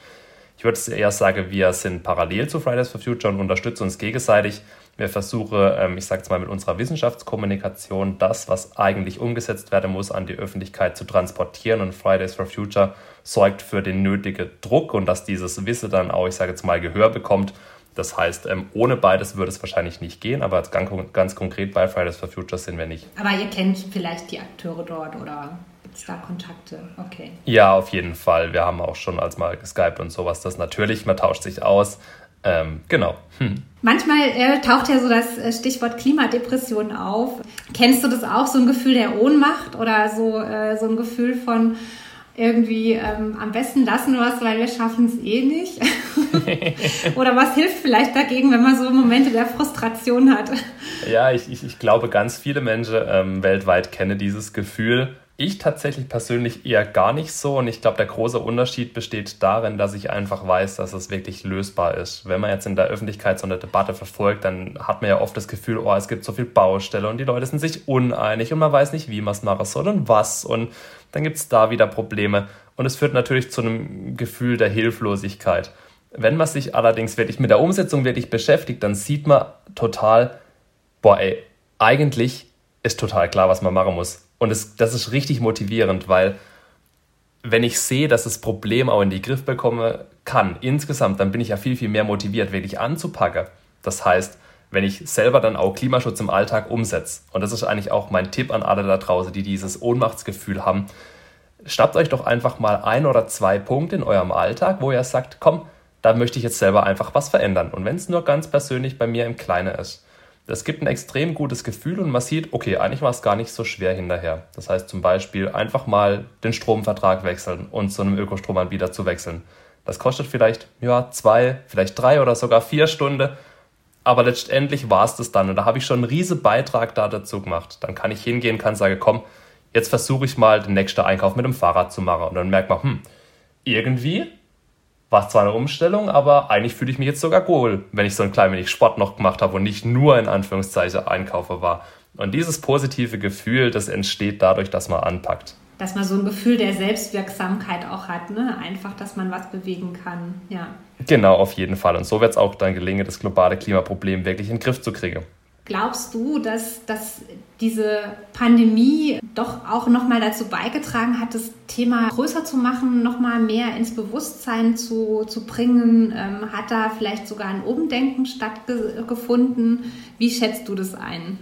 [0.56, 4.62] Ich würde eher sagen, wir sind parallel zu Fridays for Future und unterstützen uns gegenseitig.
[4.96, 9.90] Wir versuchen, ähm, ich sage jetzt mal, mit unserer Wissenschaftskommunikation das, was eigentlich umgesetzt werden
[9.90, 11.80] muss, an die Öffentlichkeit zu transportieren.
[11.80, 12.94] Und Fridays for Future
[13.24, 16.80] sorgt für den nötigen Druck und dass dieses Wissen dann auch, ich sage jetzt mal,
[16.80, 17.52] Gehör bekommt.
[17.94, 21.88] Das heißt, ähm, ohne beides würde es wahrscheinlich nicht gehen, aber ganz, ganz konkret bei
[21.88, 23.06] Fridays for Future sind wir nicht.
[23.18, 26.80] Aber ihr kennt vielleicht die Akteure dort oder gibt es da Kontakte?
[26.98, 27.30] Okay.
[27.44, 28.52] Ja, auf jeden Fall.
[28.52, 30.40] Wir haben auch schon als mal geskypt und sowas.
[30.40, 31.98] Das natürlich, man tauscht sich aus.
[32.42, 33.16] Ähm, genau.
[33.38, 33.62] Hm.
[33.80, 37.40] Manchmal äh, taucht ja so das äh, Stichwort Klimadepression auf.
[37.72, 41.36] Kennst du das auch, so ein Gefühl der Ohnmacht oder so, äh, so ein Gefühl
[41.36, 41.76] von
[42.36, 45.80] irgendwie ähm, am besten lassen wir es, weil wir schaffen es eh nicht?
[47.16, 50.50] oder was hilft vielleicht dagegen, wenn man so Momente der Frustration hat?
[51.10, 55.14] Ja, ich, ich, ich glaube, ganz viele Menschen ähm, weltweit kennen dieses Gefühl.
[55.36, 59.78] Ich tatsächlich persönlich eher gar nicht so und ich glaube, der große Unterschied besteht darin,
[59.78, 62.28] dass ich einfach weiß, dass es wirklich lösbar ist.
[62.28, 65.36] Wenn man jetzt in der Öffentlichkeit so eine Debatte verfolgt, dann hat man ja oft
[65.36, 68.60] das Gefühl, oh, es gibt so viel Baustelle und die Leute sind sich uneinig und
[68.60, 70.68] man weiß nicht, wie man es machen soll und was und
[71.14, 75.70] dann gibt es da wieder Probleme und es führt natürlich zu einem Gefühl der Hilflosigkeit.
[76.10, 80.38] Wenn man sich allerdings wirklich mit der Umsetzung wirklich beschäftigt, dann sieht man total,
[81.02, 81.42] boah, ey,
[81.78, 82.46] eigentlich
[82.82, 84.26] ist total klar, was man machen muss.
[84.38, 86.36] Und das, das ist richtig motivierend, weil
[87.42, 91.40] wenn ich sehe, dass das Problem auch in den Griff bekomme kann, insgesamt, dann bin
[91.40, 93.46] ich ja viel, viel mehr motiviert, wirklich anzupacken.
[93.82, 94.38] Das heißt,
[94.74, 98.30] wenn ich selber dann auch Klimaschutz im Alltag umsetze, und das ist eigentlich auch mein
[98.30, 100.86] Tipp an alle da draußen, die dieses Ohnmachtsgefühl haben,
[101.64, 105.38] schnappt euch doch einfach mal ein oder zwei Punkte in eurem Alltag, wo ihr sagt,
[105.40, 105.62] komm,
[106.02, 107.70] da möchte ich jetzt selber einfach was verändern.
[107.70, 110.04] Und wenn es nur ganz persönlich bei mir im Kleinen ist.
[110.46, 113.50] Das gibt ein extrem gutes Gefühl und man sieht, okay, eigentlich war es gar nicht
[113.50, 114.42] so schwer hinterher.
[114.54, 119.42] Das heißt zum Beispiel einfach mal den Stromvertrag wechseln und zu einem Ökostromanbieter zu wechseln.
[119.86, 123.30] Das kostet vielleicht ja, zwei, vielleicht drei oder sogar vier Stunden.
[124.04, 125.48] Aber letztendlich war es das dann.
[125.48, 127.78] Und da habe ich schon einen riesen Beitrag da dazu gemacht.
[127.80, 129.22] Dann kann ich hingehen, kann sagen, komm,
[129.72, 132.28] jetzt versuche ich mal den nächsten Einkauf mit dem Fahrrad zu machen.
[132.28, 133.00] Und dann merkt man, hm,
[133.64, 134.26] irgendwie
[135.10, 138.22] war zwar eine Umstellung, aber eigentlich fühle ich mich jetzt sogar wohl, wenn ich so
[138.22, 141.84] ein klein wenig Sport noch gemacht habe und nicht nur in Anführungszeichen Einkaufer war.
[142.16, 145.54] Und dieses positive Gefühl, das entsteht dadurch, dass man anpackt.
[145.84, 148.56] Dass man so ein Gefühl der Selbstwirksamkeit auch hat, ne?
[148.56, 150.68] Einfach, dass man was bewegen kann, ja.
[151.06, 151.94] Genau, auf jeden Fall.
[151.94, 154.94] Und so wird es auch dann gelingen, das globale Klimaproblem wirklich in den Griff zu
[154.94, 155.20] kriegen.
[155.66, 157.20] Glaubst du, dass, dass
[157.60, 157.98] diese
[158.32, 163.94] Pandemie doch auch nochmal dazu beigetragen hat, das Thema größer zu machen, nochmal mehr ins
[163.94, 166.14] Bewusstsein zu, zu bringen?
[166.16, 169.92] Ähm, hat da vielleicht sogar ein Umdenken stattgefunden?
[170.16, 171.40] Wie schätzt du das ein?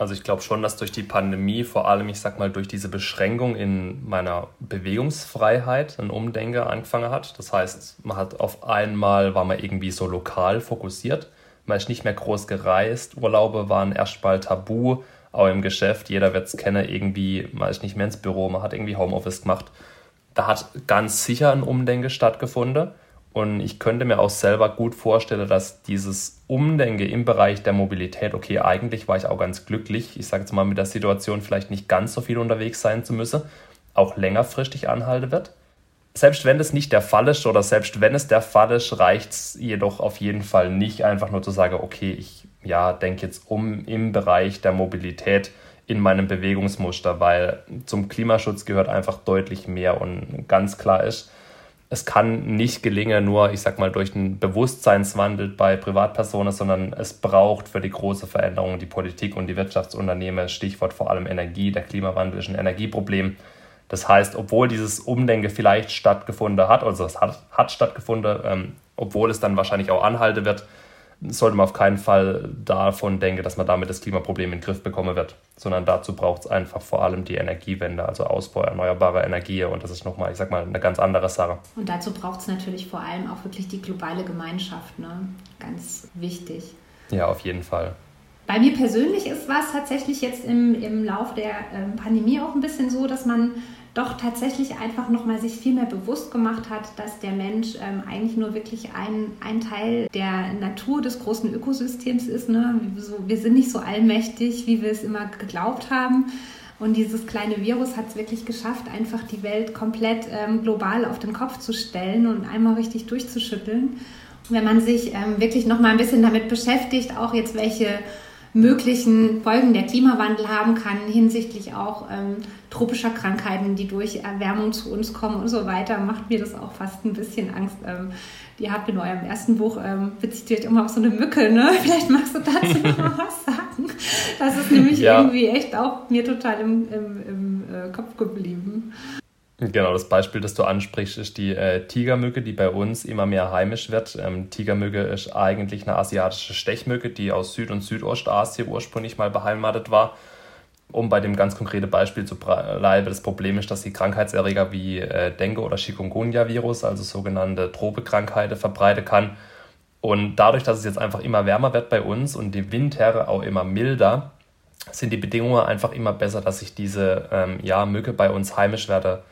[0.00, 2.88] Also ich glaube schon, dass durch die Pandemie, vor allem ich sag mal durch diese
[2.88, 7.38] Beschränkung in meiner Bewegungsfreiheit ein Umdenken angefangen hat.
[7.38, 11.28] Das heißt, man hat auf einmal, war man irgendwie so lokal fokussiert
[11.70, 13.16] man ist nicht mehr groß gereist.
[13.16, 16.10] Urlaube waren erstmal tabu, auch im Geschäft.
[16.10, 19.42] Jeder wird es kennen, irgendwie, man ist nicht mehr ins Büro, man hat irgendwie Homeoffice
[19.42, 19.66] gemacht.
[20.34, 22.90] Da hat ganz sicher ein Umdenken stattgefunden.
[23.32, 28.34] Und ich könnte mir auch selber gut vorstellen, dass dieses Umdenken im Bereich der Mobilität,
[28.34, 31.70] okay, eigentlich war ich auch ganz glücklich, ich sage jetzt mal mit der Situation vielleicht
[31.70, 33.42] nicht ganz so viel unterwegs sein zu müssen,
[33.94, 35.52] auch längerfristig anhalten wird.
[36.14, 39.30] Selbst wenn das nicht der Fall ist oder selbst wenn es der Fall ist, reicht
[39.30, 43.44] es jedoch auf jeden Fall nicht, einfach nur zu sagen, okay, ich ja, denke jetzt
[43.46, 45.52] um im Bereich der Mobilität
[45.86, 51.30] in meinem Bewegungsmuster, weil zum Klimaschutz gehört einfach deutlich mehr und ganz klar ist,
[51.92, 57.12] es kann nicht gelingen, nur, ich sag mal, durch einen Bewusstseinswandel bei Privatpersonen, sondern es
[57.12, 61.82] braucht für die große Veränderung die Politik und die Wirtschaftsunternehmen, Stichwort vor allem Energie, der
[61.82, 63.36] Klimawandel ist ein Energieproblem.
[63.88, 69.28] Das heißt, obwohl dieses Umdenken vielleicht stattgefunden hat, also es hat, hat stattgefunden, ähm, obwohl
[69.28, 70.64] es dann wahrscheinlich auch anhalten wird,
[71.28, 74.82] sollte man auf keinen Fall davon denken, dass man damit das Klimaproblem in den Griff
[74.82, 79.64] bekommen wird, sondern dazu braucht es einfach vor allem die Energiewende, also Ausbau erneuerbarer Energie
[79.64, 81.58] und das ist nochmal, ich sag mal, eine ganz andere Sache.
[81.76, 85.28] Und dazu braucht es natürlich vor allem auch wirklich die globale Gemeinschaft, ne?
[85.58, 86.74] ganz wichtig.
[87.10, 87.94] Ja, auf jeden Fall.
[88.46, 92.60] Bei mir persönlich ist was tatsächlich jetzt im, im Lauf der ähm, Pandemie auch ein
[92.60, 93.52] bisschen so, dass man
[93.94, 98.36] doch tatsächlich einfach nochmal sich viel mehr bewusst gemacht hat, dass der Mensch ähm, eigentlich
[98.36, 102.48] nur wirklich ein, ein Teil der Natur des großen Ökosystems ist.
[102.48, 102.80] Ne?
[103.26, 106.26] Wir sind nicht so allmächtig, wie wir es immer geglaubt haben.
[106.78, 111.18] Und dieses kleine Virus hat es wirklich geschafft, einfach die Welt komplett ähm, global auf
[111.18, 114.00] den Kopf zu stellen und einmal richtig durchzuschütteln.
[114.48, 117.98] wenn man sich ähm, wirklich noch mal ein bisschen damit beschäftigt, auch jetzt welche
[118.52, 122.36] möglichen Folgen der Klimawandel haben kann hinsichtlich auch ähm,
[122.70, 126.72] tropischer Krankheiten, die durch Erwärmung zu uns kommen und so weiter, macht mir das auch
[126.72, 127.76] fast ein bisschen Angst.
[127.86, 128.10] Ähm,
[128.58, 131.70] ihr habt in eurem ersten Buch, ähm, bezieht euch immer auf so eine Mücke, ne?
[131.82, 133.90] Vielleicht magst du dazu noch mal was sagen.
[134.38, 135.18] Das ist nämlich ja.
[135.18, 138.92] irgendwie echt auch mir total im, im, im äh, Kopf geblieben.
[139.60, 143.52] Genau, das Beispiel, das du ansprichst, ist die äh, Tigermücke, die bei uns immer mehr
[143.52, 144.16] heimisch wird.
[144.16, 149.90] Ähm, Tigermücke ist eigentlich eine asiatische Stechmücke, die aus Süd- und Südostasien ursprünglich mal beheimatet
[149.90, 150.16] war.
[150.92, 154.98] Um bei dem ganz konkreten Beispiel zu bleiben, das Problem ist, dass die Krankheitserreger wie
[154.98, 159.36] äh, Dengue oder Chikungunya-Virus, also sogenannte Tropekrankheiten, verbreiten kann.
[160.00, 163.42] Und dadurch, dass es jetzt einfach immer wärmer wird bei uns und die Windherre auch
[163.42, 164.30] immer milder,
[164.90, 168.88] sind die Bedingungen einfach immer besser, dass sich diese ähm, ja, Mücke bei uns heimisch
[168.88, 169.22] werde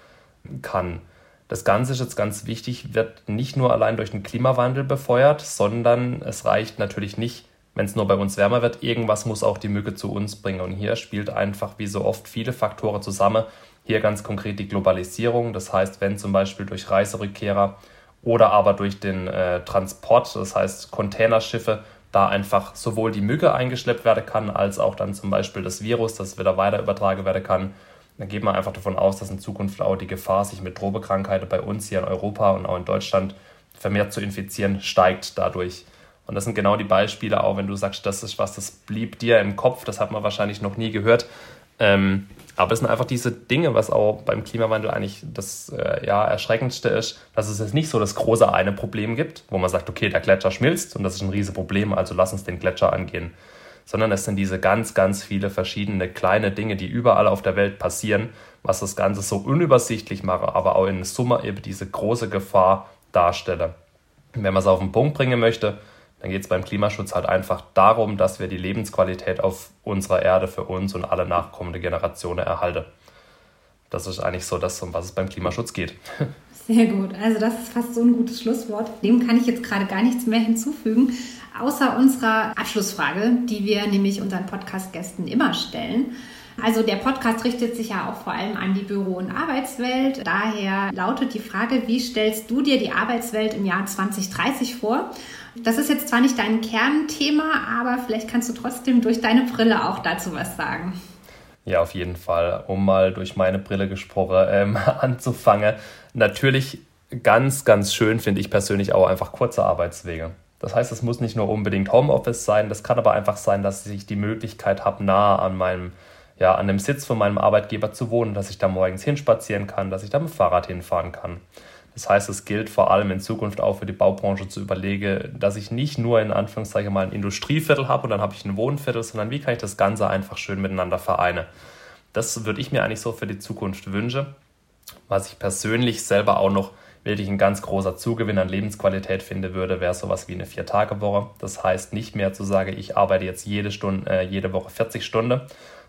[0.62, 1.00] kann.
[1.48, 6.20] Das Ganze ist jetzt ganz wichtig, wird nicht nur allein durch den Klimawandel befeuert, sondern
[6.22, 8.82] es reicht natürlich nicht, wenn es nur bei uns wärmer wird.
[8.82, 10.60] Irgendwas muss auch die Mücke zu uns bringen.
[10.60, 13.44] Und hier spielt einfach wie so oft viele Faktoren zusammen.
[13.84, 15.54] Hier ganz konkret die Globalisierung.
[15.54, 17.78] Das heißt, wenn zum Beispiel durch Reiserückkehrer
[18.22, 21.82] oder aber durch den äh, Transport, das heißt Containerschiffe,
[22.12, 26.14] da einfach sowohl die Mücke eingeschleppt werden kann, als auch dann zum Beispiel das Virus,
[26.14, 27.74] das wieder weiter übertragen werden kann,
[28.18, 31.48] dann geht man einfach davon aus, dass in Zukunft auch die Gefahr, sich mit Drogekrankheiten
[31.48, 33.34] bei uns hier in Europa und auch in Deutschland
[33.78, 35.84] vermehrt zu infizieren, steigt dadurch.
[36.26, 39.18] Und das sind genau die Beispiele, auch wenn du sagst, das ist was, das blieb
[39.20, 41.26] dir im Kopf, das hat man wahrscheinlich noch nie gehört.
[41.78, 42.26] Ähm,
[42.56, 46.88] aber es sind einfach diese Dinge, was auch beim Klimawandel eigentlich das äh, ja, Erschreckendste
[46.88, 50.08] ist, dass es jetzt nicht so das große eine Problem gibt, wo man sagt, okay,
[50.08, 53.32] der Gletscher schmilzt und das ist ein riesiges Problem, also lass uns den Gletscher angehen
[53.88, 57.78] sondern es sind diese ganz, ganz viele verschiedene kleine Dinge, die überall auf der Welt
[57.78, 58.28] passieren,
[58.62, 63.76] was das Ganze so unübersichtlich mache, aber auch in Summe eben diese große Gefahr darstelle.
[64.36, 65.78] Und wenn man es auf den Punkt bringen möchte,
[66.20, 70.48] dann geht es beim Klimaschutz halt einfach darum, dass wir die Lebensqualität auf unserer Erde
[70.48, 72.84] für uns und alle nachkommende Generationen erhalten.
[73.88, 75.94] Das ist eigentlich so das, um was es beim Klimaschutz geht.
[76.66, 77.14] Sehr gut.
[77.14, 78.90] Also das ist fast so ein gutes Schlusswort.
[79.02, 81.14] Dem kann ich jetzt gerade gar nichts mehr hinzufügen,
[81.60, 86.16] außer unserer Abschlussfrage, die wir nämlich unseren Podcast-Gästen immer stellen.
[86.60, 90.26] Also der Podcast richtet sich ja auch vor allem an die Büro- und Arbeitswelt.
[90.26, 95.10] Daher lautet die Frage, wie stellst du dir die Arbeitswelt im Jahr 2030 vor?
[95.62, 97.44] Das ist jetzt zwar nicht dein Kernthema,
[97.80, 101.00] aber vielleicht kannst du trotzdem durch deine Brille auch dazu was sagen.
[101.64, 102.64] Ja, auf jeden Fall.
[102.66, 105.74] Um mal durch meine Brille gesprochen ähm, anzufangen.
[106.12, 106.78] Natürlich
[107.22, 110.32] ganz, ganz schön finde ich persönlich auch einfach kurze Arbeitswege.
[110.58, 113.86] Das heißt, es muss nicht nur unbedingt Homeoffice sein, das kann aber einfach sein, dass
[113.86, 115.92] ich die Möglichkeit habe, nah an meinem,
[116.38, 119.90] ja, an dem Sitz von meinem Arbeitgeber zu wohnen, dass ich da morgens hinspazieren kann,
[119.90, 121.40] dass ich da mit dem Fahrrad hinfahren kann.
[121.94, 125.56] Das heißt, es gilt vor allem in Zukunft auch für die Baubranche zu überlegen, dass
[125.56, 129.02] ich nicht nur in Anführungszeichen mal ein Industrieviertel habe und dann habe ich ein Wohnviertel,
[129.02, 131.44] sondern wie kann ich das Ganze einfach schön miteinander vereinen.
[132.12, 134.26] Das würde ich mir eigentlich so für die Zukunft wünschen.
[135.08, 136.70] Was ich persönlich selber auch noch
[137.08, 141.30] wirklich ein ganz großer Zugewinn an Lebensqualität finde würde, wäre sowas wie eine Vier-Tage-Woche.
[141.40, 145.04] Das heißt nicht mehr zu sagen, ich arbeite jetzt jede, Stunde, äh, jede Woche 40
[145.04, 145.40] Stunden,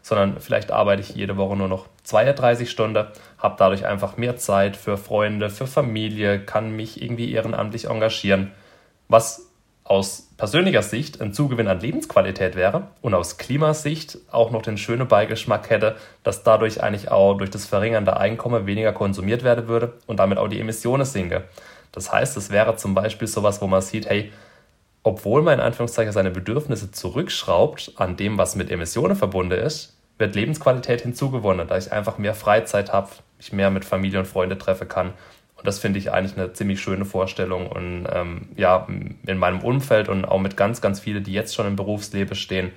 [0.01, 3.05] sondern vielleicht arbeite ich jede Woche nur noch 32 Stunden,
[3.38, 8.51] habe dadurch einfach mehr Zeit für Freunde, für Familie, kann mich irgendwie ehrenamtlich engagieren,
[9.10, 9.49] was
[9.89, 15.08] aus persönlicher Sicht ein Zugewinn an Lebensqualität wäre und aus Klimasicht auch noch den schönen
[15.08, 20.17] Beigeschmack hätte, dass dadurch eigentlich auch durch das verringernde Einkommen weniger konsumiert werden würde und
[20.17, 21.45] damit auch die Emissionen sinke.
[21.91, 24.32] Das heißt, es wäre zum Beispiel sowas, wo man sieht, hey,
[25.02, 30.36] obwohl man in Anführungszeichen seine Bedürfnisse zurückschraubt an dem, was mit Emissionen verbunden ist, wird
[30.36, 34.88] Lebensqualität hinzugewonnen, da ich einfach mehr Freizeit habe, mich mehr mit Familie und Freunde treffen
[34.88, 35.13] kann.
[35.60, 37.67] Und das finde ich eigentlich eine ziemlich schöne Vorstellung.
[37.67, 41.67] Und ähm, ja, in meinem Umfeld und auch mit ganz, ganz vielen, die jetzt schon
[41.67, 42.72] im Berufsleben stehen,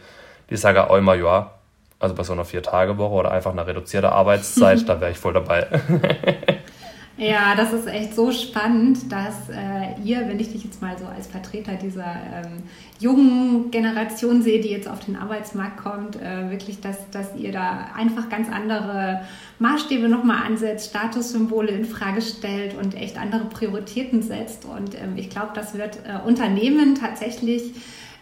[0.50, 1.52] die sagen auch immer, ja,
[2.00, 5.68] also bei so einer Vier-Tage-Woche oder einfach einer reduzierten Arbeitszeit, da wäre ich voll dabei.
[7.18, 11.04] Ja, das ist echt so spannend, dass äh, ihr, wenn ich dich jetzt mal so
[11.04, 12.62] als Vertreter dieser ähm,
[13.00, 17.90] jungen Generation sehe, die jetzt auf den Arbeitsmarkt kommt, äh, wirklich, dass, dass ihr da
[17.94, 19.20] einfach ganz andere
[19.58, 24.64] Maßstäbe nochmal ansetzt, Statussymbole in Frage stellt und echt andere Prioritäten setzt.
[24.64, 27.74] Und ähm, ich glaube, das wird äh, Unternehmen tatsächlich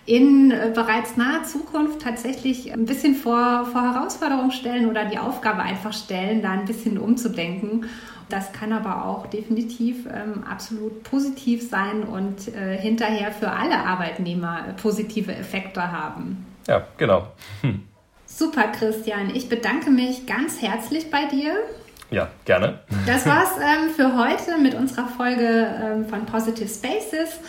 [0.05, 5.63] in äh, bereits naher Zukunft tatsächlich ein bisschen vor, vor Herausforderungen stellen oder die Aufgabe
[5.63, 7.85] einfach stellen, da ein bisschen umzudenken
[8.33, 14.75] das kann aber auch definitiv ähm, absolut positiv sein und äh, hinterher für alle Arbeitnehmer
[14.81, 16.47] positive Effekte haben.
[16.67, 17.27] Ja, genau.
[17.63, 17.83] Hm.
[18.27, 19.35] Super, Christian.
[19.35, 21.55] Ich bedanke mich ganz herzlich bei dir.
[22.11, 22.81] Ja, gerne.
[23.07, 27.41] Das war's ähm, für heute mit unserer Folge ähm, von Positive Spaces.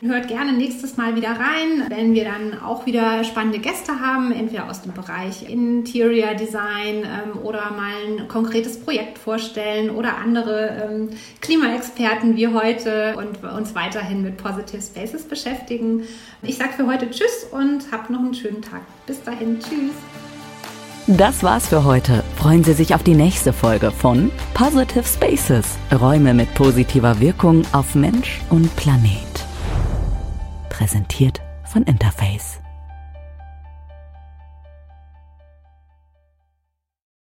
[0.00, 4.70] Hört gerne nächstes Mal wieder rein, wenn wir dann auch wieder spannende Gäste haben, entweder
[4.70, 11.08] aus dem Bereich Interior Design ähm, oder mal ein konkretes Projekt vorstellen oder andere ähm,
[11.40, 16.04] Klimaexperten wie heute und uns weiterhin mit Positive Spaces beschäftigen.
[16.42, 18.82] Ich sage für heute Tschüss und habt noch einen schönen Tag.
[19.06, 19.94] Bis dahin, Tschüss.
[21.08, 22.22] Das war's für heute.
[22.36, 25.76] Freuen Sie sich auf die nächste Folge von Positive Spaces.
[25.90, 29.27] Räume mit positiver Wirkung auf Mensch und Planet.
[30.78, 32.57] Präsentiert von Interface.